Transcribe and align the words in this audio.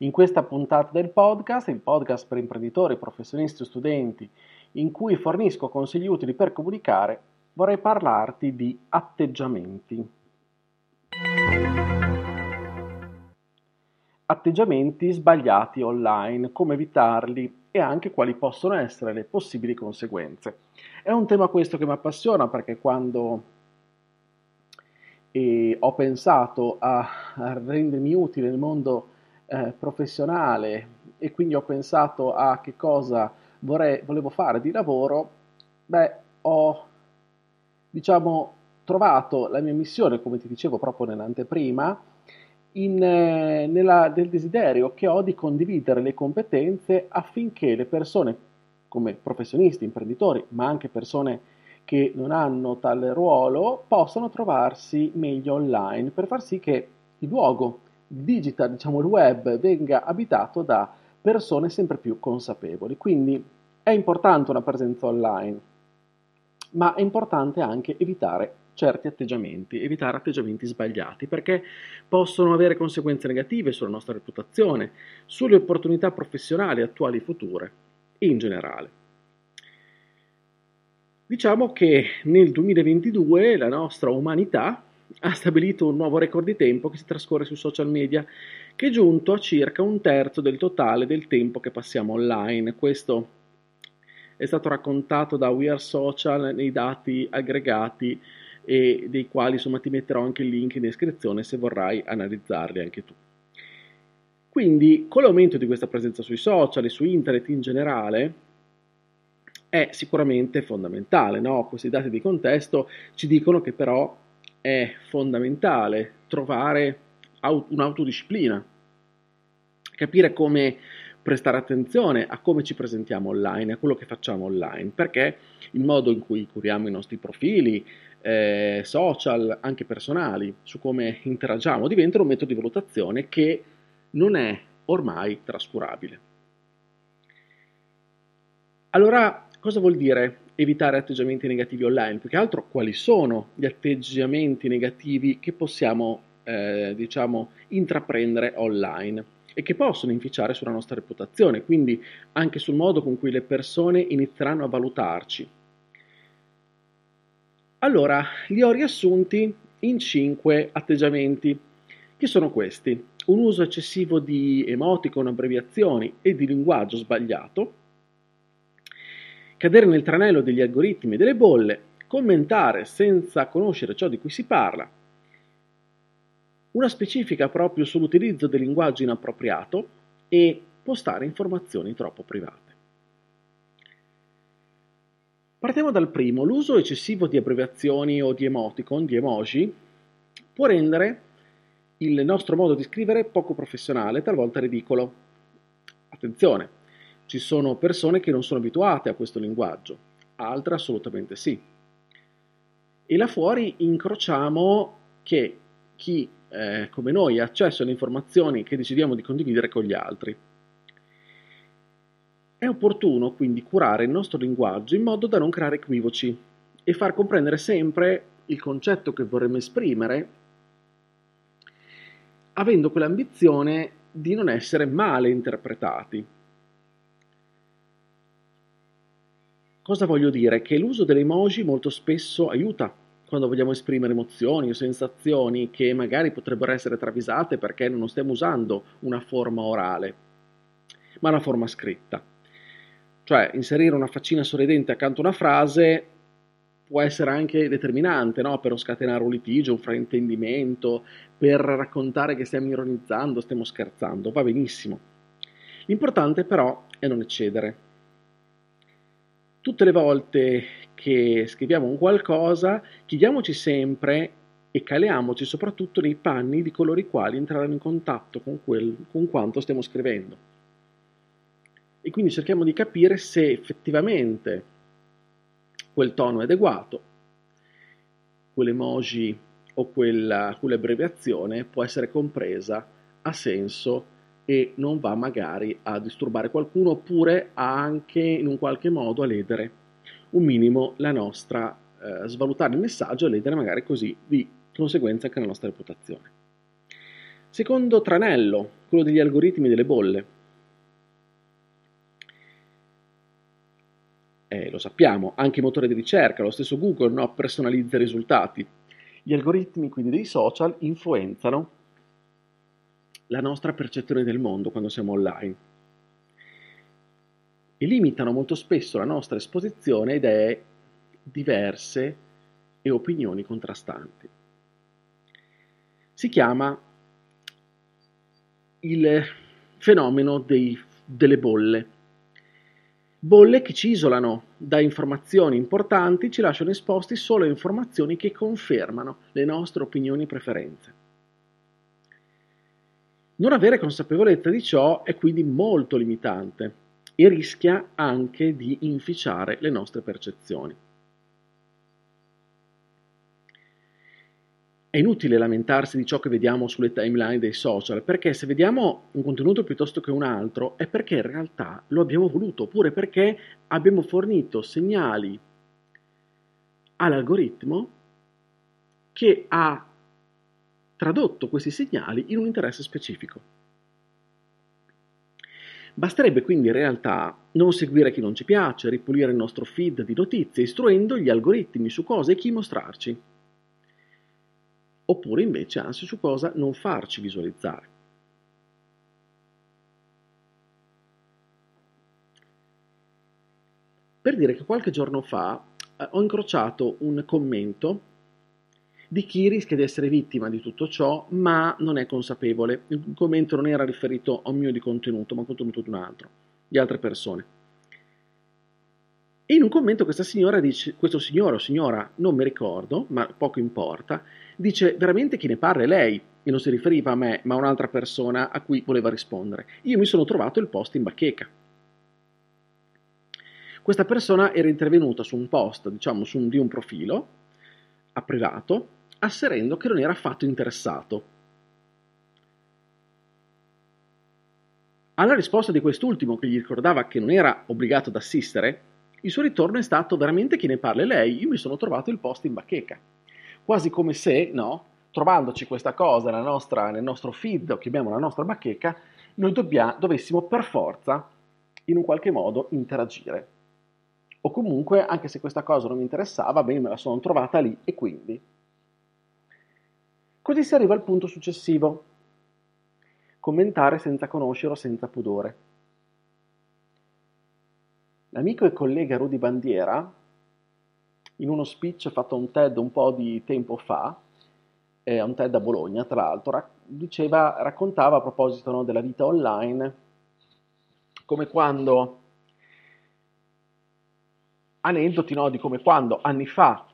In 0.00 0.10
questa 0.10 0.42
puntata 0.42 0.90
del 0.92 1.08
podcast, 1.08 1.68
il 1.68 1.78
podcast 1.78 2.26
per 2.26 2.36
imprenditori, 2.36 2.98
professionisti 2.98 3.62
o 3.62 3.64
studenti, 3.64 4.28
in 4.72 4.90
cui 4.90 5.16
fornisco 5.16 5.70
consigli 5.70 6.06
utili 6.06 6.34
per 6.34 6.52
comunicare, 6.52 7.18
vorrei 7.54 7.78
parlarti 7.78 8.54
di 8.54 8.78
atteggiamenti. 8.90 10.06
Atteggiamenti 14.26 15.12
sbagliati 15.12 15.80
online, 15.80 16.52
come 16.52 16.74
evitarli 16.74 17.60
e 17.70 17.78
anche 17.78 18.10
quali 18.10 18.34
possono 18.34 18.74
essere 18.74 19.14
le 19.14 19.24
possibili 19.24 19.72
conseguenze. 19.72 20.58
È 21.02 21.10
un 21.10 21.26
tema 21.26 21.48
questo 21.48 21.78
che 21.78 21.86
mi 21.86 21.92
appassiona 21.92 22.48
perché 22.48 22.76
quando 22.76 23.42
eh, 25.30 25.74
ho 25.80 25.94
pensato 25.94 26.76
a, 26.80 27.08
a 27.36 27.52
rendermi 27.54 28.12
utile 28.12 28.50
nel 28.50 28.58
mondo 28.58 29.14
eh, 29.46 29.72
professionale 29.78 30.88
e 31.18 31.32
quindi 31.32 31.54
ho 31.54 31.62
pensato 31.62 32.34
a 32.34 32.60
che 32.60 32.76
cosa 32.76 33.32
vorrei, 33.60 34.02
volevo 34.04 34.28
fare 34.28 34.60
di 34.60 34.70
lavoro, 34.70 35.30
beh, 35.86 36.12
ho 36.42 36.84
diciamo 37.90 38.52
trovato 38.84 39.48
la 39.48 39.60
mia 39.60 39.74
missione, 39.74 40.20
come 40.20 40.38
ti 40.38 40.48
dicevo 40.48 40.78
proprio 40.78 41.06
nell'anteprima, 41.06 41.98
in, 42.72 43.02
eh, 43.02 43.66
nella, 43.66 44.12
nel 44.14 44.28
desiderio 44.28 44.92
che 44.94 45.06
ho 45.06 45.22
di 45.22 45.34
condividere 45.34 46.00
le 46.02 46.14
competenze 46.14 47.06
affinché 47.08 47.74
le 47.74 47.86
persone, 47.86 48.36
come 48.88 49.14
professionisti, 49.14 49.84
imprenditori, 49.84 50.44
ma 50.48 50.66
anche 50.66 50.88
persone 50.88 51.40
che 51.84 52.12
non 52.14 52.30
hanno 52.30 52.76
tale 52.78 53.12
ruolo, 53.12 53.82
possano 53.86 54.28
trovarsi 54.28 55.10
meglio 55.14 55.54
online 55.54 56.10
per 56.10 56.26
far 56.26 56.42
sì 56.42 56.60
che 56.60 56.88
il 57.18 57.28
luogo 57.28 57.80
digital, 58.06 58.72
diciamo 58.72 59.00
il 59.00 59.06
web, 59.06 59.58
venga 59.58 60.04
abitato 60.04 60.62
da 60.62 60.90
persone 61.20 61.68
sempre 61.68 61.96
più 61.98 62.18
consapevoli. 62.20 62.96
Quindi 62.96 63.42
è 63.82 63.90
importante 63.90 64.50
una 64.50 64.62
presenza 64.62 65.06
online, 65.06 65.58
ma 66.70 66.94
è 66.94 67.00
importante 67.00 67.60
anche 67.60 67.96
evitare 67.98 68.54
certi 68.74 69.06
atteggiamenti, 69.08 69.82
evitare 69.82 70.18
atteggiamenti 70.18 70.66
sbagliati, 70.66 71.26
perché 71.26 71.62
possono 72.06 72.52
avere 72.52 72.76
conseguenze 72.76 73.26
negative 73.26 73.72
sulla 73.72 73.90
nostra 73.90 74.12
reputazione, 74.12 74.92
sulle 75.24 75.56
opportunità 75.56 76.10
professionali 76.10 76.82
attuali 76.82 77.16
e 77.16 77.20
future 77.20 77.72
in 78.18 78.38
generale. 78.38 78.90
Diciamo 81.26 81.72
che 81.72 82.04
nel 82.24 82.52
2022 82.52 83.56
la 83.56 83.68
nostra 83.68 84.10
umanità 84.10 84.84
ha 85.20 85.32
stabilito 85.32 85.86
un 85.86 85.96
nuovo 85.96 86.18
record 86.18 86.44
di 86.44 86.56
tempo 86.56 86.88
che 86.88 86.96
si 86.96 87.04
trascorre 87.04 87.44
sui 87.44 87.56
social 87.56 87.88
media, 87.88 88.24
che 88.74 88.88
è 88.88 88.90
giunto 88.90 89.32
a 89.32 89.38
circa 89.38 89.82
un 89.82 90.00
terzo 90.00 90.40
del 90.40 90.58
totale 90.58 91.06
del 91.06 91.26
tempo 91.26 91.60
che 91.60 91.70
passiamo 91.70 92.14
online. 92.14 92.74
Questo 92.74 93.28
è 94.36 94.44
stato 94.44 94.68
raccontato 94.68 95.36
da 95.36 95.48
We 95.48 95.68
Are 95.68 95.78
Social 95.78 96.54
nei 96.54 96.70
dati 96.70 97.26
aggregati 97.30 98.20
e 98.64 99.06
dei 99.08 99.28
quali 99.28 99.54
insomma 99.54 99.78
ti 99.78 99.90
metterò 99.90 100.22
anche 100.22 100.42
il 100.42 100.48
link 100.48 100.74
in 100.74 100.82
descrizione 100.82 101.42
se 101.44 101.56
vorrai 101.56 102.02
analizzarli 102.04 102.80
anche 102.80 103.04
tu. 103.04 103.14
Quindi 104.48 105.06
con 105.08 105.22
l'aumento 105.22 105.56
di 105.56 105.66
questa 105.66 105.86
presenza 105.86 106.22
sui 106.22 106.36
social 106.36 106.84
e 106.84 106.88
su 106.88 107.04
internet 107.04 107.48
in 107.48 107.60
generale 107.60 108.34
è 109.68 109.90
sicuramente 109.92 110.62
fondamentale, 110.62 111.40
no? 111.40 111.66
questi 111.68 111.90
dati 111.90 112.08
di 112.10 112.20
contesto 112.20 112.88
ci 113.14 113.26
dicono 113.26 113.60
che 113.60 113.72
però 113.72 114.16
è 114.66 114.92
fondamentale 115.10 116.14
trovare 116.26 116.98
un'autodisciplina, 117.40 118.64
capire 119.94 120.32
come 120.32 120.76
prestare 121.22 121.56
attenzione 121.56 122.26
a 122.26 122.40
come 122.40 122.64
ci 122.64 122.74
presentiamo 122.74 123.28
online, 123.28 123.74
a 123.74 123.76
quello 123.76 123.94
che 123.94 124.06
facciamo 124.06 124.46
online, 124.46 124.90
perché 124.92 125.36
il 125.70 125.84
modo 125.84 126.10
in 126.10 126.18
cui 126.18 126.48
curiamo 126.52 126.88
i 126.88 126.90
nostri 126.90 127.16
profili, 127.16 127.86
eh, 128.20 128.80
social, 128.82 129.56
anche 129.60 129.84
personali, 129.84 130.52
su 130.64 130.80
come 130.80 131.20
interagiamo, 131.22 131.86
diventa 131.86 132.20
un 132.20 132.26
metodo 132.26 132.46
di 132.46 132.54
valutazione 132.56 133.28
che 133.28 133.62
non 134.10 134.34
è 134.34 134.60
ormai 134.86 135.42
trascurabile. 135.44 136.18
Allora, 138.90 139.46
cosa 139.60 139.78
vuol 139.78 139.96
dire 139.96 140.38
evitare 140.56 140.96
atteggiamenti 140.96 141.46
negativi 141.46 141.84
online, 141.84 142.18
più 142.18 142.28
che 142.28 142.36
altro 142.36 142.66
quali 142.68 142.92
sono 142.92 143.48
gli 143.54 143.66
atteggiamenti 143.66 144.68
negativi 144.68 145.38
che 145.38 145.52
possiamo, 145.52 146.22
eh, 146.42 146.94
diciamo, 146.96 147.50
intraprendere 147.68 148.54
online 148.56 149.24
e 149.54 149.62
che 149.62 149.74
possono 149.74 150.12
inficiare 150.12 150.54
sulla 150.54 150.70
nostra 150.70 150.94
reputazione, 150.94 151.62
quindi 151.62 152.02
anche 152.32 152.58
sul 152.58 152.74
modo 152.74 153.02
con 153.02 153.18
cui 153.18 153.30
le 153.30 153.42
persone 153.42 154.00
inizieranno 154.00 154.64
a 154.64 154.68
valutarci. 154.68 155.48
Allora, 157.78 158.24
li 158.48 158.62
ho 158.62 158.72
riassunti 158.72 159.54
in 159.80 159.98
cinque 159.98 160.70
atteggiamenti, 160.72 161.58
che 162.16 162.26
sono 162.26 162.50
questi. 162.50 163.04
Un 163.26 163.38
uso 163.38 163.62
eccessivo 163.62 164.18
di 164.18 164.64
emoticon, 164.66 165.26
abbreviazioni 165.26 166.14
e 166.22 166.34
di 166.34 166.46
linguaggio 166.46 166.96
sbagliato, 166.96 167.72
cadere 169.56 169.86
nel 169.86 170.02
tranello 170.02 170.40
degli 170.40 170.60
algoritmi 170.60 171.14
e 171.14 171.18
delle 171.18 171.34
bolle, 171.34 171.80
commentare 172.06 172.84
senza 172.84 173.46
conoscere 173.46 173.94
ciò 173.94 174.08
di 174.08 174.18
cui 174.18 174.30
si 174.30 174.44
parla, 174.44 174.88
una 176.72 176.88
specifica 176.88 177.48
proprio 177.48 177.84
sull'utilizzo 177.84 178.46
del 178.46 178.60
linguaggio 178.60 179.02
inappropriato 179.02 179.88
e 180.28 180.60
postare 180.82 181.24
informazioni 181.24 181.94
troppo 181.94 182.22
private. 182.22 182.74
Partiamo 185.58 185.90
dal 185.90 186.10
primo, 186.10 186.44
l'uso 186.44 186.76
eccessivo 186.76 187.26
di 187.26 187.38
abbreviazioni 187.38 188.20
o 188.20 188.34
di 188.34 188.44
emoticon, 188.44 189.06
di 189.06 189.16
emoji, 189.16 189.74
può 190.52 190.66
rendere 190.66 191.22
il 191.98 192.24
nostro 192.24 192.56
modo 192.56 192.74
di 192.74 192.82
scrivere 192.82 193.24
poco 193.24 193.54
professionale, 193.54 194.22
talvolta 194.22 194.60
ridicolo. 194.60 195.12
Attenzione, 196.10 196.68
ci 197.26 197.38
sono 197.38 197.76
persone 197.76 198.20
che 198.20 198.30
non 198.30 198.42
sono 198.42 198.60
abituate 198.60 199.08
a 199.08 199.14
questo 199.14 199.38
linguaggio, 199.38 199.98
altre 200.36 200.74
assolutamente 200.74 201.36
sì. 201.36 201.60
E 203.08 203.16
là 203.16 203.26
fuori 203.26 203.74
incrociamo 203.78 204.96
che 205.22 205.58
chi 205.96 206.28
eh, 206.48 206.88
come 206.90 207.12
noi 207.12 207.38
ha 207.38 207.44
accesso 207.44 207.82
alle 207.82 207.92
informazioni 207.92 208.62
che 208.62 208.76
decidiamo 208.76 209.14
di 209.14 209.22
condividere 209.22 209.68
con 209.68 209.82
gli 209.82 209.92
altri. 209.92 210.36
È 212.58 212.66
opportuno 212.66 213.32
quindi 213.32 213.62
curare 213.62 214.04
il 214.04 214.10
nostro 214.10 214.38
linguaggio 214.38 214.94
in 214.94 215.02
modo 215.02 215.26
da 215.26 215.38
non 215.38 215.50
creare 215.50 215.76
equivoci 215.76 216.36
e 216.82 216.92
far 216.92 217.14
comprendere 217.14 217.58
sempre 217.58 218.24
il 218.46 218.60
concetto 218.60 219.12
che 219.12 219.24
vorremmo 219.24 219.56
esprimere, 219.56 220.28
avendo 222.54 222.90
quell'ambizione 222.90 223.90
di 224.10 224.34
non 224.34 224.48
essere 224.48 224.86
male 224.86 225.28
interpretati. 225.28 226.24
Cosa 229.86 230.04
voglio 230.04 230.30
dire? 230.30 230.62
Che 230.62 230.78
l'uso 230.78 231.04
delle 231.04 231.20
emoji 231.20 231.62
molto 231.62 231.90
spesso 231.90 232.48
aiuta 232.48 232.92
quando 233.24 233.46
vogliamo 233.46 233.70
esprimere 233.70 234.14
emozioni 234.14 234.68
o 234.68 234.72
sensazioni 234.72 235.70
che 235.70 235.94
magari 235.94 236.32
potrebbero 236.32 236.72
essere 236.72 236.96
travisate 236.96 237.56
perché 237.56 237.88
non 237.88 238.08
stiamo 238.08 238.32
usando 238.32 238.82
una 239.02 239.20
forma 239.20 239.62
orale, 239.62 240.14
ma 241.20 241.28
una 241.28 241.38
forma 241.38 241.68
scritta. 241.68 242.20
Cioè, 243.22 243.52
inserire 243.54 243.94
una 243.94 244.08
faccina 244.08 244.42
sorridente 244.42 244.90
accanto 244.90 245.20
a 245.20 245.26
una 245.26 245.32
frase 245.32 246.04
può 246.84 247.00
essere 247.00 247.30
anche 247.30 247.68
determinante 247.68 248.42
no? 248.42 248.58
per 248.58 248.76
scatenare 248.76 249.22
un 249.22 249.30
litigio, 249.30 249.70
un 249.70 249.78
fraintendimento, 249.78 251.04
per 251.38 251.60
raccontare 251.60 252.34
che 252.34 252.44
stiamo 252.44 252.66
ironizzando, 252.66 253.40
stiamo 253.40 253.62
scherzando, 253.62 254.32
va 254.32 254.42
benissimo. 254.42 254.98
L'importante 255.84 256.42
però 256.42 256.86
è 256.98 257.06
non 257.06 257.20
eccedere, 257.20 257.85
Tutte 259.66 259.84
le 259.84 259.90
volte 259.90 260.64
che 260.94 261.44
scriviamo 261.48 261.86
un 261.86 261.98
qualcosa, 261.98 262.80
chiediamoci 263.04 263.52
sempre 263.52 264.30
e 264.70 264.84
caliamoci 264.84 265.44
soprattutto 265.44 266.00
nei 266.00 266.14
panni 266.14 266.62
di 266.62 266.70
coloro 266.70 267.00
i 267.00 267.08
quali 267.08 267.36
entreranno 267.36 267.72
in 267.72 267.80
contatto 267.80 268.38
con, 268.38 268.62
quel, 268.62 269.06
con 269.10 269.28
quanto 269.28 269.58
stiamo 269.58 269.82
scrivendo. 269.82 270.36
E 272.00 272.10
quindi 272.10 272.30
cerchiamo 272.30 272.62
di 272.62 272.72
capire 272.72 273.16
se 273.16 273.50
effettivamente 273.50 274.64
quel 275.92 276.14
tono 276.14 276.42
è 276.42 276.44
adeguato, 276.44 277.02
quell'emoji 278.54 279.36
o 279.74 279.90
quella, 279.90 280.56
quell'abbreviazione 280.60 281.64
può 281.64 281.82
essere 281.82 282.08
compresa, 282.08 282.86
ha 283.20 283.32
senso 283.32 284.14
e 284.46 284.72
non 284.76 285.00
va 285.00 285.14
magari 285.16 285.76
a 285.82 285.98
disturbare 285.98 286.50
qualcuno 286.50 286.90
oppure 286.90 287.50
anche 287.54 288.20
in 288.20 288.46
un 288.46 288.58
qualche 288.58 288.88
modo 288.88 289.22
a 289.22 289.26
ledere 289.26 289.70
un 290.30 290.44
minimo 290.44 290.94
la 290.98 291.10
nostra, 291.10 291.76
eh, 292.00 292.28
svalutare 292.28 292.74
il 292.74 292.80
messaggio 292.80 293.26
e 293.26 293.30
ledere 293.30 293.56
magari 293.56 293.82
così 293.82 294.16
di 294.24 294.48
conseguenza 294.74 295.26
anche 295.26 295.40
la 295.40 295.46
nostra 295.46 295.68
reputazione. 295.68 296.30
Secondo 297.50 298.02
tranello, 298.02 298.70
quello 298.88 299.02
degli 299.02 299.18
algoritmi 299.18 299.68
delle 299.68 299.84
bolle. 299.84 300.26
Eh, 304.46 304.70
lo 304.70 304.78
sappiamo, 304.78 305.32
anche 305.34 305.58
i 305.58 305.62
motori 305.62 305.88
di 305.88 305.94
ricerca, 305.94 306.42
lo 306.42 306.50
stesso 306.50 306.78
Google 306.78 307.10
no, 307.10 307.34
personalizza 307.34 307.96
i 307.96 308.00
risultati. 308.00 308.64
Gli 309.24 309.34
algoritmi 309.34 309.88
quindi 309.88 310.10
dei 310.10 310.24
social 310.24 310.76
influenzano 310.80 311.70
la 313.28 313.40
nostra 313.40 313.72
percezione 313.72 314.24
del 314.24 314.38
mondo 314.38 314.70
quando 314.70 314.88
siamo 314.88 315.12
online 315.12 315.74
e 317.78 317.86
limitano 317.86 318.32
molto 318.32 318.54
spesso 318.54 318.98
la 318.98 319.04
nostra 319.04 319.36
esposizione 319.36 320.12
a 320.12 320.16
idee 320.16 320.64
diverse 321.22 322.16
e 322.80 322.90
opinioni 322.90 323.44
contrastanti. 323.44 324.28
Si 326.14 326.28
chiama 326.28 326.78
il 328.80 329.22
fenomeno 329.76 330.38
dei, 330.38 330.78
delle 331.04 331.38
bolle. 331.38 331.86
Bolle 333.18 333.60
che 333.60 333.74
ci 333.74 333.90
isolano 333.90 334.44
da 334.56 334.80
informazioni 334.80 335.56
importanti, 335.56 336.30
ci 336.30 336.40
lasciano 336.40 336.70
esposti 336.70 337.16
solo 337.16 337.44
a 337.44 337.48
informazioni 337.48 338.16
che 338.16 338.32
confermano 338.32 339.18
le 339.32 339.44
nostre 339.44 339.82
opinioni 339.82 340.22
e 340.22 340.26
preferenze. 340.26 340.95
Non 343.38 343.52
avere 343.52 343.78
consapevolezza 343.78 344.48
di 344.48 344.62
ciò 344.62 345.02
è 345.02 345.14
quindi 345.14 345.44
molto 345.44 345.98
limitante 345.98 346.74
e 347.14 347.28
rischia 347.28 347.90
anche 347.94 348.56
di 348.56 348.78
inficiare 348.82 349.58
le 349.60 349.68
nostre 349.68 350.00
percezioni. 350.00 350.74
È 354.88 354.98
inutile 354.98 355.36
lamentarsi 355.36 355.98
di 355.98 356.06
ciò 356.06 356.18
che 356.18 356.30
vediamo 356.30 356.68
sulle 356.68 356.94
timeline 356.94 357.38
dei 357.38 357.52
social, 357.52 358.02
perché 358.02 358.32
se 358.32 358.46
vediamo 358.46 359.08
un 359.10 359.22
contenuto 359.22 359.64
piuttosto 359.64 360.00
che 360.00 360.10
un 360.10 360.22
altro 360.22 360.78
è 360.78 360.86
perché 360.86 361.16
in 361.16 361.22
realtà 361.22 361.82
lo 361.88 362.00
abbiamo 362.00 362.28
voluto, 362.28 362.62
oppure 362.62 362.90
perché 362.90 363.38
abbiamo 363.66 364.00
fornito 364.00 364.62
segnali 364.62 365.38
all'algoritmo 366.96 367.90
che 369.12 369.44
ha 369.48 369.85
tradotto 370.96 371.48
questi 371.48 371.70
segnali 371.70 372.26
in 372.28 372.38
un 372.38 372.46
interesse 372.46 372.82
specifico. 372.82 373.40
Basterebbe 375.94 376.42
quindi 376.42 376.66
in 376.66 376.74
realtà 376.74 377.34
non 377.52 377.72
seguire 377.72 378.12
chi 378.12 378.20
non 378.20 378.34
ci 378.34 378.44
piace, 378.44 378.90
ripulire 378.90 379.30
il 379.30 379.36
nostro 379.36 379.64
feed 379.64 380.02
di 380.02 380.12
notizie, 380.14 380.64
istruendo 380.64 381.16
gli 381.16 381.30
algoritmi 381.30 381.88
su 381.88 382.04
cosa 382.04 382.32
e 382.32 382.34
chi 382.34 382.50
mostrarci. 382.50 383.18
Oppure 385.06 385.42
invece, 385.42 385.78
anzi, 385.78 386.04
su 386.04 386.20
cosa 386.20 386.52
non 386.54 386.74
farci 386.74 387.22
visualizzare. 387.22 387.88
Per 394.20 394.36
dire 394.36 394.54
che 394.54 394.64
qualche 394.64 394.90
giorno 394.90 395.22
fa 395.22 395.64
eh, 395.96 396.08
ho 396.10 396.20
incrociato 396.20 396.96
un 396.98 397.22
commento 397.24 398.00
di 399.08 399.24
chi 399.24 399.48
rischia 399.48 399.76
di 399.76 399.82
essere 399.82 400.08
vittima 400.08 400.48
di 400.48 400.60
tutto 400.60 400.88
ciò, 400.88 401.26
ma 401.30 401.74
non 401.80 401.98
è 401.98 402.06
consapevole. 402.06 402.82
Il 402.88 403.12
commento 403.14 403.56
non 403.56 403.66
era 403.66 403.84
riferito 403.84 404.42
a 404.42 404.50
un 404.50 404.58
mio 404.58 404.72
di 404.72 404.80
contenuto, 404.80 405.34
ma 405.34 405.42
a 405.42 405.44
contenuto 405.44 405.80
di 405.80 405.88
un 405.88 405.94
altro, 405.94 406.28
di 406.68 406.78
altre 406.78 406.98
persone. 406.98 407.44
E 409.48 409.54
in 409.54 409.62
un 409.62 409.68
commento 409.68 410.04
questa 410.04 410.24
signora 410.24 410.58
dice, 410.58 410.94
questo 410.96 411.20
signore 411.20 411.54
o 411.54 411.58
signora, 411.58 412.10
non 412.16 412.34
mi 412.34 412.42
ricordo, 412.42 413.06
ma 413.10 413.26
poco 413.26 413.60
importa, 413.60 414.24
dice 414.56 414.96
veramente 414.98 415.36
chi 415.36 415.46
ne 415.46 415.56
parla 415.56 415.84
è 415.84 415.86
lei, 415.86 416.20
e 416.42 416.50
non 416.50 416.60
si 416.60 416.70
riferiva 416.70 417.12
a 417.12 417.16
me, 417.16 417.40
ma 417.44 417.54
a 417.54 417.58
un'altra 417.58 417.88
persona 417.88 418.50
a 418.50 418.60
cui 418.60 418.82
voleva 418.84 419.08
rispondere. 419.08 419.66
Io 419.82 419.98
mi 419.98 420.04
sono 420.04 420.24
trovato 420.24 420.60
il 420.60 420.68
post 420.68 420.94
in 420.94 421.02
bacheca. 421.02 421.48
Questa 423.82 424.04
persona 424.04 424.52
era 424.52 424.68
intervenuta 424.68 425.22
su 425.22 425.36
un 425.36 425.48
post, 425.48 425.88
diciamo, 425.88 426.24
su 426.24 426.38
un, 426.38 426.48
di 426.48 426.56
un 426.56 426.66
profilo, 426.66 427.26
a 428.12 428.22
privato, 428.22 428.88
asserendo 429.18 429.76
che 429.76 429.88
non 429.88 429.98
era 429.98 430.12
affatto 430.12 430.44
interessato. 430.44 431.34
Alla 435.14 435.34
risposta 435.34 435.72
di 435.72 435.80
quest'ultimo, 435.80 436.36
che 436.36 436.46
gli 436.46 436.56
ricordava 436.56 437.06
che 437.06 437.18
non 437.20 437.30
era 437.30 437.62
obbligato 437.66 438.10
ad 438.10 438.16
assistere, 438.16 438.80
il 439.22 439.30
suo 439.30 439.42
ritorno 439.42 439.78
è 439.78 439.82
stato 439.82 440.16
veramente 440.16 440.58
chi 440.58 440.66
ne 440.66 440.76
parla 440.76 441.04
lei, 441.04 441.40
io 441.40 441.48
mi 441.48 441.56
sono 441.56 441.76
trovato 441.78 442.10
il 442.10 442.18
posto 442.18 442.46
in 442.46 442.52
bacheca. 442.52 442.98
Quasi 443.64 443.88
come 443.88 444.12
se, 444.12 444.50
no, 444.52 444.84
trovandoci 445.10 445.66
questa 445.66 445.94
cosa 445.94 446.30
nostra, 446.42 446.90
nel 446.90 447.02
nostro 447.02 447.32
feed, 447.32 447.70
o 447.70 447.78
chiamiamo 447.78 448.10
la 448.10 448.18
nostra 448.18 448.44
bacheca, 448.44 448.94
noi 449.36 449.52
dobbia, 449.52 449.96
dovessimo 449.98 450.42
per 450.42 450.64
forza, 450.64 451.26
in 451.84 451.96
un 451.96 452.04
qualche 452.04 452.30
modo, 452.30 452.68
interagire. 452.72 453.48
O 454.42 454.50
comunque, 454.50 455.04
anche 455.04 455.28
se 455.28 455.40
questa 455.40 455.62
cosa 455.62 455.88
non 455.88 455.96
mi 455.96 456.02
interessava, 456.02 456.62
bene, 456.62 456.80
me 456.80 456.88
la 456.90 456.96
sono 456.96 457.18
trovata 457.20 457.58
lì 457.58 457.76
e 457.84 457.94
quindi 457.94 458.40
Così 460.46 460.62
si 460.62 460.76
arriva 460.76 460.94
al 460.94 461.02
punto 461.02 461.26
successivo. 461.26 462.04
Commentare 463.40 463.98
senza 463.98 464.28
conoscere 464.28 464.74
o 464.74 464.76
senza 464.76 465.08
pudore. 465.08 465.56
L'amico 468.28 468.64
e 468.64 468.72
collega 468.72 469.16
Rudy 469.16 469.38
Bandiera, 469.38 470.08
in 471.34 471.48
uno 471.48 471.64
speech 471.64 472.10
fatto 472.10 472.36
a 472.36 472.38
un 472.38 472.52
TED 472.52 472.76
un 472.76 472.92
po' 472.92 473.10
di 473.10 473.42
tempo 473.42 473.76
fa, 473.76 474.16
eh, 475.02 475.20
un 475.20 475.34
TED 475.34 475.52
a 475.52 475.58
Bologna 475.58 476.04
tra 476.04 476.22
l'altro, 476.22 476.52
rac- 476.52 476.70
diceva, 476.84 477.56
raccontava 477.58 478.18
a 478.18 478.22
proposito 478.22 478.70
no, 478.70 478.84
della 478.84 479.00
vita 479.00 479.26
online, 479.26 479.94
come 481.24 481.48
quando, 481.48 482.18
aneddoti 484.82 485.34
no, 485.34 485.48
di 485.48 485.58
come 485.58 485.82
quando 485.82 486.20
anni 486.22 486.46
fa 486.46 486.86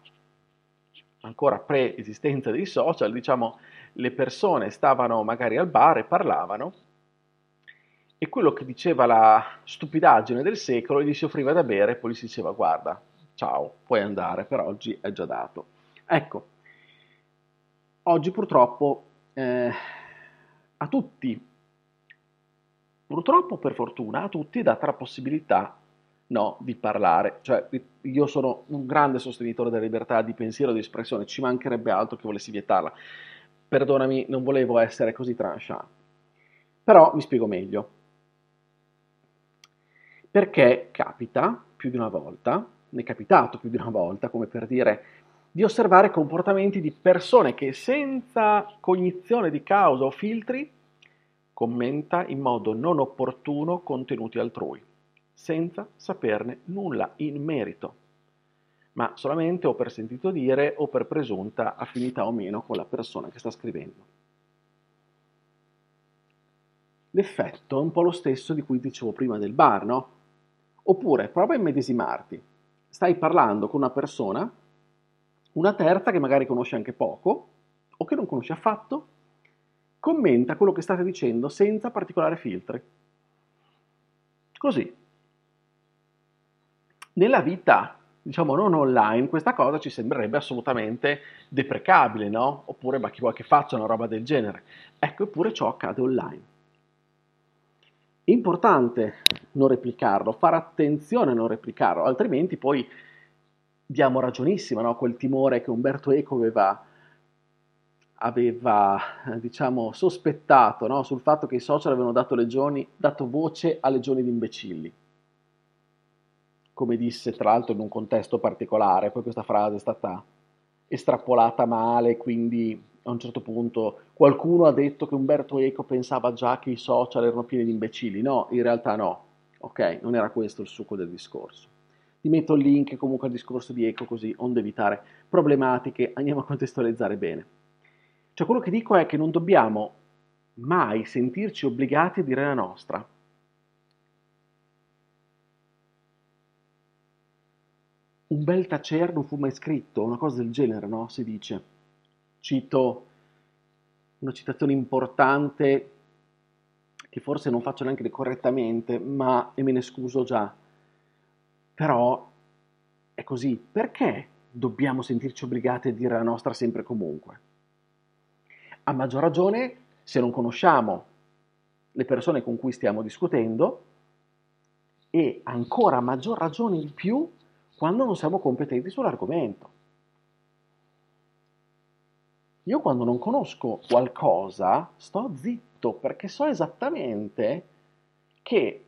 ancora 1.22 1.58
pre-esistenza 1.58 2.50
dei 2.50 2.66
social, 2.66 3.12
diciamo, 3.12 3.58
le 3.94 4.10
persone 4.10 4.70
stavano 4.70 5.22
magari 5.22 5.56
al 5.56 5.66
bar 5.66 5.98
e 5.98 6.04
parlavano 6.04 6.72
e 8.18 8.28
quello 8.28 8.52
che 8.52 8.64
diceva 8.64 9.06
la 9.06 9.44
stupidaggine 9.64 10.42
del 10.42 10.56
secolo 10.56 11.02
gli 11.02 11.12
si 11.12 11.24
offriva 11.24 11.52
da 11.52 11.64
bere 11.64 11.92
e 11.92 11.96
poi 11.96 12.12
gli 12.12 12.14
si 12.14 12.26
diceva 12.26 12.52
guarda, 12.52 13.00
ciao, 13.34 13.78
puoi 13.84 14.00
andare, 14.00 14.44
per 14.44 14.60
oggi 14.60 14.96
è 15.00 15.10
già 15.12 15.24
dato. 15.24 15.66
Ecco, 16.06 16.46
oggi 18.04 18.30
purtroppo 18.30 19.04
eh, 19.32 19.72
a 20.76 20.86
tutti, 20.88 21.48
purtroppo 23.06 23.56
per 23.58 23.74
fortuna, 23.74 24.22
a 24.22 24.28
tutti 24.28 24.60
è 24.60 24.62
data 24.62 24.86
la 24.86 24.92
possibilità 24.92 25.76
no, 26.32 26.56
di 26.60 26.74
parlare. 26.74 27.38
Cioè, 27.42 27.68
io 28.00 28.26
sono 28.26 28.64
un 28.68 28.86
grande 28.86 29.20
sostenitore 29.20 29.70
della 29.70 29.82
libertà 29.82 30.22
di 30.22 30.32
pensiero 30.32 30.72
e 30.72 30.74
di 30.74 30.80
espressione, 30.80 31.26
ci 31.26 31.40
mancherebbe 31.40 31.92
altro 31.92 32.16
che 32.16 32.26
volessi 32.26 32.50
vietarla. 32.50 32.92
Perdonami, 33.68 34.26
non 34.28 34.42
volevo 34.42 34.78
essere 34.78 35.12
così 35.12 35.34
tranchant. 35.36 35.84
Però 36.82 37.12
mi 37.14 37.20
spiego 37.20 37.46
meglio. 37.46 37.88
Perché 40.30 40.88
capita 40.90 41.62
più 41.76 41.90
di 41.90 41.96
una 41.96 42.08
volta, 42.08 42.66
mi 42.90 43.02
è 43.02 43.04
capitato 43.04 43.58
più 43.58 43.68
di 43.68 43.76
una 43.76 43.90
volta, 43.90 44.28
come 44.28 44.46
per 44.46 44.66
dire, 44.66 45.04
di 45.50 45.62
osservare 45.62 46.10
comportamenti 46.10 46.80
di 46.80 46.90
persone 46.90 47.54
che 47.54 47.72
senza 47.72 48.66
cognizione 48.80 49.50
di 49.50 49.62
causa 49.62 50.04
o 50.04 50.10
filtri 50.10 50.70
commenta 51.52 52.24
in 52.26 52.40
modo 52.40 52.72
non 52.72 52.98
opportuno 52.98 53.80
contenuti 53.80 54.38
altrui 54.38 54.82
senza 55.32 55.88
saperne 55.96 56.60
nulla 56.64 57.12
in 57.16 57.42
merito, 57.42 57.94
ma 58.92 59.12
solamente 59.14 59.66
o 59.66 59.74
per 59.74 59.90
sentito 59.90 60.30
dire 60.30 60.74
o 60.76 60.88
per 60.88 61.06
presunta 61.06 61.76
affinità 61.76 62.26
o 62.26 62.32
meno 62.32 62.62
con 62.62 62.76
la 62.76 62.84
persona 62.84 63.28
che 63.28 63.38
sta 63.38 63.50
scrivendo. 63.50 64.20
L'effetto 67.10 67.78
è 67.78 67.82
un 67.82 67.90
po' 67.90 68.02
lo 68.02 68.10
stesso 68.10 68.54
di 68.54 68.62
cui 68.62 68.80
dicevo 68.80 69.12
prima 69.12 69.38
del 69.38 69.52
bar, 69.52 69.84
no? 69.84 70.08
Oppure 70.84 71.28
prova 71.28 71.54
a 71.54 71.56
immedesimarti. 71.56 72.40
Stai 72.88 73.16
parlando 73.16 73.68
con 73.68 73.80
una 73.80 73.90
persona, 73.90 74.50
una 75.52 75.74
terza 75.74 76.10
che 76.10 76.18
magari 76.18 76.46
conosci 76.46 76.74
anche 76.74 76.92
poco, 76.92 77.48
o 77.96 78.04
che 78.04 78.14
non 78.14 78.26
conosci 78.26 78.52
affatto, 78.52 79.06
commenta 80.00 80.56
quello 80.56 80.72
che 80.72 80.82
state 80.82 81.04
dicendo 81.04 81.48
senza 81.48 81.90
particolari 81.90 82.36
filtri. 82.36 82.82
Così. 84.56 85.00
Nella 87.14 87.40
vita, 87.40 87.96
diciamo 88.22 88.54
non 88.54 88.72
online, 88.72 89.28
questa 89.28 89.52
cosa 89.52 89.78
ci 89.78 89.90
sembrerebbe 89.90 90.38
assolutamente 90.38 91.20
deprecabile, 91.48 92.30
no? 92.30 92.62
Oppure 92.66 92.98
ma 92.98 93.10
chi 93.10 93.20
vuole 93.20 93.34
che 93.34 93.42
faccia 93.42 93.76
una 93.76 93.84
roba 93.84 94.06
del 94.06 94.24
genere? 94.24 94.62
Ecco, 94.98 95.24
eppure 95.24 95.52
ciò 95.52 95.68
accade 95.68 96.00
online. 96.00 96.42
Importante 98.24 99.14
non 99.52 99.68
replicarlo, 99.68 100.32
fare 100.32 100.56
attenzione 100.56 101.32
a 101.32 101.34
non 101.34 101.48
replicarlo, 101.48 102.04
altrimenti 102.04 102.56
poi 102.56 102.88
diamo 103.84 104.20
ragionissima 104.20 104.80
no? 104.80 104.96
quel 104.96 105.16
timore 105.16 105.60
che 105.60 105.70
Umberto 105.70 106.12
Eco 106.12 106.36
aveva, 106.36 106.82
aveva 108.14 109.00
diciamo, 109.38 109.92
sospettato 109.92 110.86
no? 110.86 111.02
sul 111.02 111.20
fatto 111.20 111.46
che 111.46 111.56
i 111.56 111.60
social 111.60 111.92
avevano 111.92 112.12
dato, 112.12 112.34
legioni, 112.34 112.88
dato 112.96 113.28
voce 113.28 113.76
a 113.80 113.90
legioni 113.90 114.22
di 114.22 114.30
imbecilli. 114.30 114.92
Come 116.74 116.96
disse 116.96 117.32
tra 117.32 117.50
l'altro 117.50 117.72
in 117.72 117.80
un 117.80 117.88
contesto 117.88 118.38
particolare, 118.38 119.10
poi 119.10 119.22
questa 119.22 119.42
frase 119.42 119.76
è 119.76 119.78
stata 119.78 120.22
estrapolata 120.88 121.66
male, 121.66 122.16
quindi 122.16 122.80
a 123.04 123.10
un 123.10 123.18
certo 123.18 123.40
punto 123.40 124.00
qualcuno 124.12 124.64
ha 124.64 124.72
detto 124.72 125.06
che 125.06 125.14
Umberto 125.14 125.58
Eco 125.58 125.82
pensava 125.82 126.32
già 126.32 126.58
che 126.58 126.70
i 126.70 126.76
social 126.76 127.24
erano 127.24 127.42
pieni 127.42 127.64
di 127.64 127.72
imbecilli. 127.72 128.22
No, 128.22 128.46
in 128.50 128.62
realtà 128.62 128.96
no. 128.96 129.24
Ok, 129.58 129.98
non 130.02 130.14
era 130.14 130.30
questo 130.30 130.62
il 130.62 130.68
succo 130.68 130.96
del 130.96 131.08
discorso. 131.08 131.68
Ti 132.20 132.28
metto 132.28 132.54
il 132.54 132.62
link 132.62 132.96
comunque 132.96 133.26
al 133.26 133.32
discorso 133.32 133.72
di 133.72 133.84
Eco 133.84 134.04
così, 134.04 134.32
onde 134.38 134.60
evitare 134.60 135.02
problematiche, 135.28 136.12
andiamo 136.14 136.40
a 136.40 136.44
contestualizzare 136.44 137.16
bene. 137.16 137.46
Cioè 138.34 138.46
quello 138.46 138.62
che 138.62 138.70
dico 138.70 138.94
è 138.94 139.06
che 139.06 139.16
non 139.16 139.30
dobbiamo 139.30 139.92
mai 140.54 141.04
sentirci 141.04 141.66
obbligati 141.66 142.20
a 142.20 142.22
dire 142.22 142.44
la 142.44 142.54
nostra. 142.54 143.04
Un 148.32 148.44
bel 148.44 148.66
tacer 148.66 149.12
non 149.12 149.26
fu 149.26 149.36
mai 149.36 149.50
scritto, 149.50 150.02
una 150.02 150.16
cosa 150.16 150.38
del 150.38 150.50
genere, 150.50 150.86
no? 150.86 151.06
Si 151.08 151.22
dice 151.22 151.62
cito 152.40 153.06
una 154.20 154.32
citazione 154.32 154.72
importante 154.72 155.90
che 157.10 157.20
forse 157.20 157.50
non 157.50 157.60
faccio 157.60 157.84
neanche 157.84 158.08
correttamente, 158.08 158.98
ma 158.98 159.52
e 159.52 159.62
me 159.62 159.72
ne 159.72 159.82
scuso 159.82 160.24
già. 160.24 160.50
Però 161.74 162.30
è 163.12 163.22
così, 163.22 163.62
perché 163.70 164.28
dobbiamo 164.50 165.02
sentirci 165.02 165.44
obbligati 165.44 165.88
a 165.88 165.92
dire 165.92 166.14
la 166.14 166.22
nostra 166.22 166.54
sempre 166.54 166.80
e 166.80 166.84
comunque? 166.84 167.40
A 168.84 168.92
maggior 168.92 169.20
ragione 169.20 169.76
se 170.02 170.20
non 170.20 170.30
conosciamo 170.30 171.04
le 171.92 172.04
persone 172.06 172.42
con 172.42 172.56
cui 172.56 172.72
stiamo 172.72 173.02
discutendo 173.02 173.84
e 175.10 175.42
ancora 175.44 176.00
maggior 176.00 176.38
ragione 176.38 176.78
in 176.78 176.94
più 176.94 177.30
quando 177.82 178.04
non 178.04 178.14
siamo 178.14 178.38
competenti 178.38 178.90
sull'argomento. 178.90 179.70
Io 182.62 182.78
quando 182.78 183.02
non 183.02 183.18
conosco 183.18 183.80
qualcosa 183.88 184.88
sto 184.94 185.32
zitto 185.34 185.92
perché 185.94 186.28
so 186.28 186.44
esattamente 186.44 187.66
che 188.40 188.84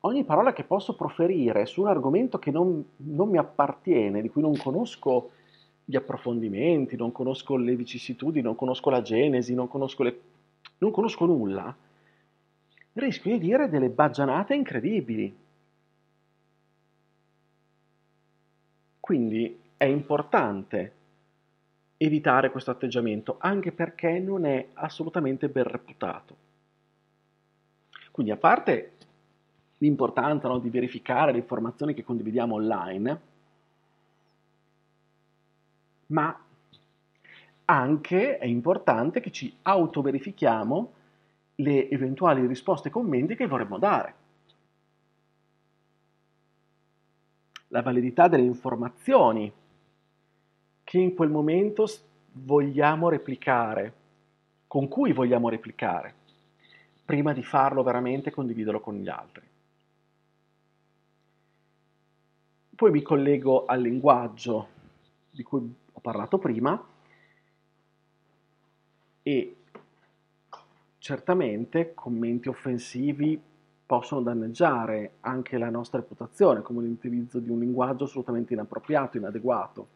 ogni 0.00 0.24
parola 0.24 0.52
che 0.52 0.64
posso 0.64 0.96
proferire 0.96 1.64
su 1.64 1.82
un 1.82 1.86
argomento 1.86 2.40
che 2.40 2.50
non, 2.50 2.84
non 2.96 3.28
mi 3.28 3.38
appartiene, 3.38 4.20
di 4.20 4.28
cui 4.28 4.42
non 4.42 4.56
conosco 4.56 5.30
gli 5.84 5.94
approfondimenti, 5.94 6.96
non 6.96 7.12
conosco 7.12 7.54
le 7.54 7.76
vicissitudini, 7.76 8.42
non 8.42 8.56
conosco 8.56 8.90
la 8.90 9.02
genesi, 9.02 9.54
non 9.54 9.68
conosco, 9.68 10.02
le... 10.02 10.20
non 10.78 10.90
conosco 10.90 11.24
nulla, 11.24 11.72
rischio 12.94 13.30
di 13.30 13.38
dire 13.38 13.68
delle 13.68 13.90
baggianate 13.90 14.56
incredibili. 14.56 15.41
Quindi 19.12 19.60
è 19.76 19.84
importante 19.84 20.92
evitare 21.98 22.50
questo 22.50 22.70
atteggiamento, 22.70 23.36
anche 23.38 23.70
perché 23.70 24.18
non 24.18 24.46
è 24.46 24.68
assolutamente 24.72 25.50
ben 25.50 25.64
reputato. 25.64 26.34
Quindi 28.10 28.32
a 28.32 28.38
parte 28.38 28.92
l'importanza 29.76 30.48
no, 30.48 30.58
di 30.60 30.70
verificare 30.70 31.30
le 31.30 31.40
informazioni 31.40 31.92
che 31.92 32.04
condividiamo 32.04 32.54
online, 32.54 33.20
ma 36.06 36.44
anche 37.66 38.38
è 38.38 38.46
importante 38.46 39.20
che 39.20 39.30
ci 39.30 39.54
autoverifichiamo 39.60 40.92
le 41.56 41.90
eventuali 41.90 42.46
risposte 42.46 42.88
e 42.88 42.90
commenti 42.90 43.36
che 43.36 43.46
vorremmo 43.46 43.76
dare. 43.76 44.14
La 47.72 47.80
validità 47.80 48.28
delle 48.28 48.44
informazioni 48.44 49.50
che 50.84 50.98
in 50.98 51.14
quel 51.14 51.30
momento 51.30 51.86
vogliamo 52.32 53.08
replicare, 53.08 53.94
con 54.66 54.88
cui 54.88 55.14
vogliamo 55.14 55.48
replicare, 55.48 56.14
prima 57.02 57.32
di 57.32 57.42
farlo 57.42 57.82
veramente 57.82 58.30
condividerlo 58.30 58.78
con 58.78 58.96
gli 58.96 59.08
altri. 59.08 59.48
Poi 62.74 62.90
mi 62.90 63.00
collego 63.00 63.64
al 63.64 63.80
linguaggio 63.80 64.68
di 65.30 65.42
cui 65.42 65.74
ho 65.92 66.00
parlato 66.00 66.36
prima 66.36 66.78
e 69.22 69.56
certamente 70.98 71.94
commenti 71.94 72.50
offensivi 72.50 73.40
possono 73.84 74.22
danneggiare 74.22 75.14
anche 75.20 75.58
la 75.58 75.70
nostra 75.70 75.98
reputazione, 75.98 76.62
come 76.62 76.82
l'utilizzo 76.82 77.38
di 77.38 77.50
un 77.50 77.58
linguaggio 77.58 78.04
assolutamente 78.04 78.52
inappropriato, 78.52 79.16
inadeguato. 79.16 79.88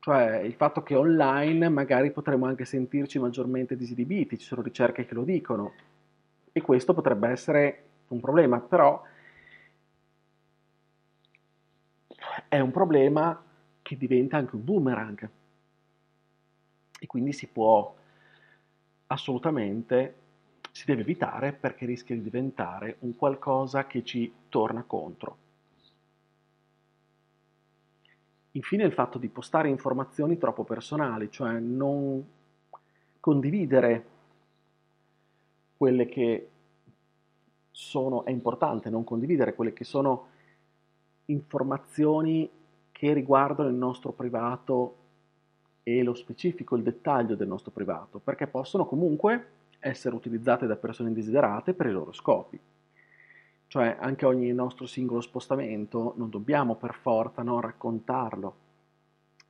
Cioè 0.00 0.38
il 0.38 0.54
fatto 0.54 0.82
che 0.82 0.94
online 0.94 1.68
magari 1.68 2.10
potremmo 2.10 2.46
anche 2.46 2.64
sentirci 2.64 3.18
maggiormente 3.18 3.76
disinibiti, 3.76 4.38
ci 4.38 4.46
sono 4.46 4.62
ricerche 4.62 5.04
che 5.04 5.14
lo 5.14 5.24
dicono 5.24 5.72
e 6.52 6.60
questo 6.62 6.94
potrebbe 6.94 7.28
essere 7.28 7.84
un 8.08 8.20
problema, 8.20 8.60
però 8.60 9.02
è 12.48 12.58
un 12.58 12.70
problema 12.70 13.42
che 13.82 13.96
diventa 13.96 14.36
anche 14.36 14.56
un 14.56 14.64
boomerang 14.64 15.30
e 16.98 17.06
quindi 17.06 17.32
si 17.32 17.46
può 17.46 17.94
assolutamente, 19.06 20.14
si 20.70 20.84
deve 20.86 21.02
evitare 21.02 21.52
perché 21.52 21.86
rischia 21.86 22.14
di 22.14 22.22
diventare 22.22 22.96
un 23.00 23.16
qualcosa 23.16 23.86
che 23.86 24.04
ci 24.04 24.32
torna 24.48 24.82
contro. 24.82 25.48
Infine 28.52 28.84
il 28.84 28.92
fatto 28.92 29.18
di 29.18 29.28
postare 29.28 29.68
informazioni 29.68 30.36
troppo 30.36 30.64
personali, 30.64 31.30
cioè 31.30 31.58
non 31.58 32.24
condividere 33.20 34.04
quelle 35.76 36.06
che 36.06 36.48
sono, 37.70 38.24
è 38.24 38.30
importante 38.30 38.90
non 38.90 39.04
condividere 39.04 39.54
quelle 39.54 39.72
che 39.72 39.84
sono 39.84 40.26
informazioni 41.26 42.50
che 42.90 43.12
riguardano 43.12 43.68
il 43.68 43.76
nostro 43.76 44.12
privato 44.12 44.96
e 45.82 46.02
lo 46.02 46.14
specifico, 46.14 46.76
il 46.76 46.82
dettaglio 46.82 47.36
del 47.36 47.48
nostro 47.48 47.70
privato, 47.70 48.18
perché 48.18 48.46
possono 48.46 48.84
comunque 48.84 49.58
essere 49.80 50.14
utilizzate 50.14 50.66
da 50.66 50.76
persone 50.76 51.08
indesiderate 51.08 51.74
per 51.74 51.86
i 51.86 51.92
loro 51.92 52.12
scopi. 52.12 52.58
Cioè 53.66 53.96
anche 54.00 54.26
ogni 54.26 54.52
nostro 54.52 54.86
singolo 54.86 55.20
spostamento 55.20 56.14
non 56.16 56.28
dobbiamo 56.28 56.74
per 56.74 56.94
forza 56.94 57.42
non 57.42 57.60
raccontarlo, 57.60 58.54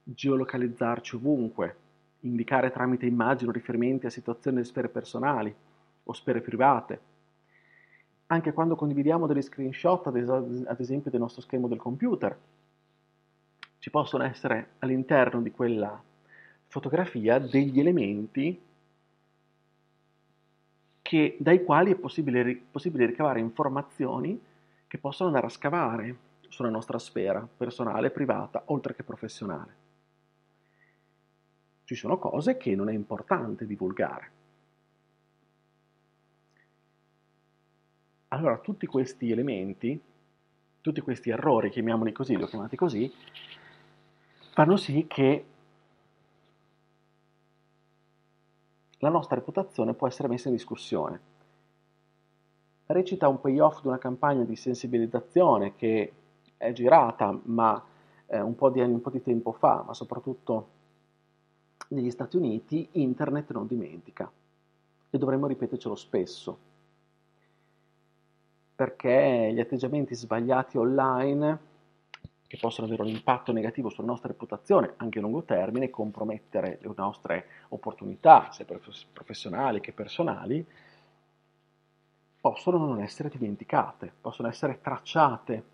geolocalizzarci 0.03 1.17
ovunque, 1.17 1.77
indicare 2.21 2.71
tramite 2.71 3.07
immagini 3.07 3.51
o 3.51 3.53
riferimenti 3.53 4.07
a 4.07 4.11
situazioni 4.11 4.61
e 4.61 4.65
sfere 4.65 4.89
personali 4.89 5.55
o 6.05 6.13
sfere 6.13 6.41
private. 6.41 7.01
Anche 8.27 8.53
quando 8.53 8.77
condividiamo 8.77 9.27
degli 9.27 9.43
screenshot, 9.43 10.07
ad, 10.07 10.17
es- 10.17 10.29
ad 10.67 10.81
esempio 10.81 11.11
del 11.11 11.21
nostro 11.21 11.43
schermo 11.43 11.67
del 11.67 11.79
computer, 11.79 12.39
ci 13.79 13.91
possono 13.91 14.25
essere 14.25 14.73
all'interno 14.81 15.41
di 15.41 15.51
quella 15.51 16.01
fotografia 16.67 17.39
degli 17.39 17.81
elementi 17.81 18.69
che, 21.11 21.37
dai 21.41 21.65
quali 21.65 21.91
è 21.91 21.97
possibile, 21.97 22.55
possibile 22.71 23.05
ricavare 23.05 23.41
informazioni 23.41 24.41
che 24.87 24.99
possono 24.99 25.29
andare 25.29 25.47
a 25.49 25.51
scavare 25.51 26.17
sulla 26.47 26.69
nostra 26.69 27.01
sfera 27.01 27.45
personale, 27.57 28.11
privata, 28.11 28.63
oltre 28.67 28.95
che 28.95 29.03
professionale. 29.03 29.75
Ci 31.83 31.97
sono 31.97 32.17
cose 32.17 32.57
che 32.57 32.77
non 32.77 32.89
è 32.89 32.93
importante 32.93 33.67
divulgare. 33.67 34.31
Allora 38.29 38.59
tutti 38.59 38.87
questi 38.87 39.33
elementi, 39.33 40.01
tutti 40.81 41.01
questi 41.01 41.31
errori, 41.31 41.71
chiamiamoli 41.71 42.13
così, 42.13 42.37
li 42.37 42.45
ho 42.45 42.47
chiamati 42.47 42.77
così, 42.77 43.13
fanno 44.53 44.77
sì 44.77 45.07
che 45.09 45.45
la 49.01 49.09
nostra 49.09 49.37
reputazione 49.37 49.95
può 49.95 50.07
essere 50.07 50.29
messa 50.29 50.49
in 50.49 50.55
discussione. 50.55 51.21
Recita 52.87 53.29
un 53.29 53.41
payoff 53.41 53.83
di 53.83 53.89
una 53.89 53.99
campagna 53.99 54.45
di 54.45 54.57
sensibilizzazione 54.57 55.75
che 55.77 56.13
è 56.57 56.73
girata 56.73 57.39
ma 57.45 57.83
eh, 58.27 58.41
un, 58.41 58.55
po 58.55 58.71
di, 58.71 58.81
un 58.81 59.01
po' 59.01 59.11
di 59.11 59.23
tempo 59.23 59.53
fa, 59.53 59.85
ma 59.87 59.95
soprattutto 59.95 60.69
negli 61.89 62.11
Stati 62.11 62.37
Uniti, 62.37 62.89
internet 62.93 63.53
non 63.53 63.67
dimentica 63.67 64.31
e 65.11 65.19
dovremmo 65.19 65.47
ripetercelo 65.47 65.97
spesso 65.97 66.69
perché 68.81 69.51
gli 69.53 69.61
atteggiamenti 69.61 70.15
sbagliati 70.15 70.79
online 70.79 71.59
che 72.51 72.59
possono 72.61 72.89
avere 72.89 73.03
un 73.03 73.09
impatto 73.11 73.53
negativo 73.53 73.91
sulla 73.91 74.09
nostra 74.09 74.27
reputazione 74.27 74.95
anche 74.97 75.21
a 75.21 75.23
lungo 75.23 75.45
termine, 75.45 75.89
compromettere 75.89 76.81
le 76.83 76.93
nostre 76.97 77.47
opportunità, 77.69 78.51
sia 78.51 78.67
professionali 79.13 79.79
che 79.79 79.93
personali, 79.93 80.67
possono 82.41 82.79
non 82.79 83.03
essere 83.03 83.29
dimenticate, 83.29 84.13
possono 84.21 84.49
essere 84.49 84.81
tracciate. 84.81 85.65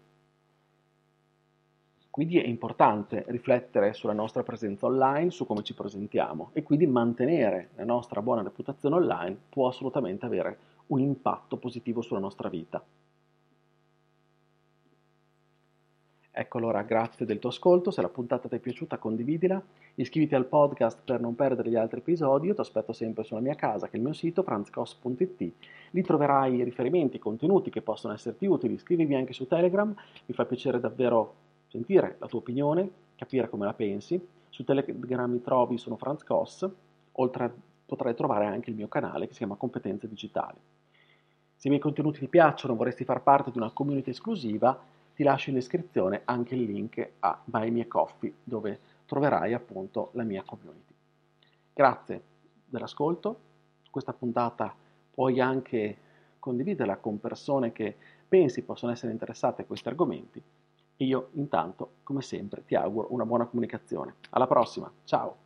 Quindi 2.10 2.38
è 2.38 2.46
importante 2.46 3.24
riflettere 3.28 3.94
sulla 3.94 4.12
nostra 4.12 4.42
presenza 4.42 4.84
online, 4.84 5.30
su 5.30 5.46
come 5.46 5.62
ci 5.62 5.72
presentiamo 5.72 6.50
e 6.52 6.62
quindi 6.62 6.86
mantenere 6.86 7.70
la 7.76 7.84
nostra 7.84 8.20
buona 8.20 8.42
reputazione 8.42 8.96
online 8.96 9.34
può 9.48 9.66
assolutamente 9.66 10.26
avere 10.26 10.58
un 10.88 11.00
impatto 11.00 11.56
positivo 11.56 12.02
sulla 12.02 12.20
nostra 12.20 12.50
vita. 12.50 12.84
Ecco 16.38 16.58
allora, 16.58 16.82
grazie 16.82 17.24
del 17.24 17.38
tuo 17.38 17.48
ascolto, 17.48 17.90
se 17.90 18.02
la 18.02 18.10
puntata 18.10 18.46
ti 18.46 18.56
è 18.56 18.58
piaciuta 18.58 18.98
condividila, 18.98 19.58
iscriviti 19.94 20.34
al 20.34 20.44
podcast 20.44 21.00
per 21.02 21.18
non 21.18 21.34
perdere 21.34 21.70
gli 21.70 21.76
altri 21.76 22.00
episodi, 22.00 22.48
io 22.48 22.54
ti 22.54 22.60
aspetto 22.60 22.92
sempre 22.92 23.24
sulla 23.24 23.40
mia 23.40 23.54
casa 23.54 23.86
che 23.86 23.94
è 23.94 23.96
il 23.96 24.02
mio 24.02 24.12
sito 24.12 24.42
franzcos.it, 24.42 25.52
lì 25.92 26.02
troverai 26.02 26.62
riferimenti, 26.62 27.18
contenuti 27.18 27.70
che 27.70 27.80
possono 27.80 28.12
esserti 28.12 28.44
utili, 28.44 28.74
iscriviti 28.74 29.14
anche 29.14 29.32
su 29.32 29.46
Telegram, 29.46 29.88
mi 30.26 30.34
fa 30.34 30.44
piacere 30.44 30.78
davvero 30.78 31.34
sentire 31.68 32.16
la 32.18 32.26
tua 32.26 32.40
opinione, 32.40 32.86
capire 33.16 33.48
come 33.48 33.64
la 33.64 33.72
pensi, 33.72 34.20
su 34.50 34.62
Telegram 34.62 35.30
mi 35.30 35.40
trovi, 35.40 35.78
sono 35.78 35.96
Franz 35.96 36.22
Koss, 36.22 36.68
oltre 37.12 37.44
a 37.44 37.50
potrai 37.86 38.14
trovare 38.14 38.44
anche 38.44 38.68
il 38.68 38.76
mio 38.76 38.88
canale 38.88 39.26
che 39.26 39.32
si 39.32 39.38
chiama 39.38 39.54
Competenze 39.54 40.06
Digitali. 40.06 40.58
Se 41.54 41.68
i 41.68 41.70
miei 41.70 41.80
contenuti 41.80 42.18
ti 42.18 42.28
piacciono, 42.28 42.76
vorresti 42.76 43.04
far 43.04 43.22
parte 43.22 43.50
di 43.50 43.56
una 43.56 43.70
community 43.70 44.10
esclusiva, 44.10 44.78
ti 45.16 45.22
lascio 45.22 45.48
in 45.48 45.54
descrizione 45.54 46.20
anche 46.26 46.54
il 46.54 46.64
link 46.64 47.12
a 47.20 47.40
Buy 47.42 47.70
Me 47.70 47.88
Coffee 47.88 48.34
dove 48.44 48.78
troverai 49.06 49.54
appunto 49.54 50.10
la 50.12 50.24
mia 50.24 50.42
community. 50.44 50.92
Grazie 51.72 52.22
dell'ascolto, 52.66 53.40
questa 53.90 54.12
puntata 54.12 54.74
puoi 55.10 55.40
anche 55.40 55.96
condividerla 56.38 56.98
con 56.98 57.18
persone 57.18 57.72
che 57.72 57.96
pensi 58.28 58.62
possono 58.62 58.92
essere 58.92 59.12
interessate 59.12 59.62
a 59.62 59.64
questi 59.64 59.88
argomenti 59.88 60.42
e 60.98 61.04
io 61.04 61.30
intanto 61.32 61.92
come 62.02 62.20
sempre 62.20 62.62
ti 62.66 62.74
auguro 62.74 63.08
una 63.10 63.24
buona 63.24 63.46
comunicazione. 63.46 64.16
Alla 64.30 64.46
prossima, 64.46 64.92
ciao! 65.04 65.45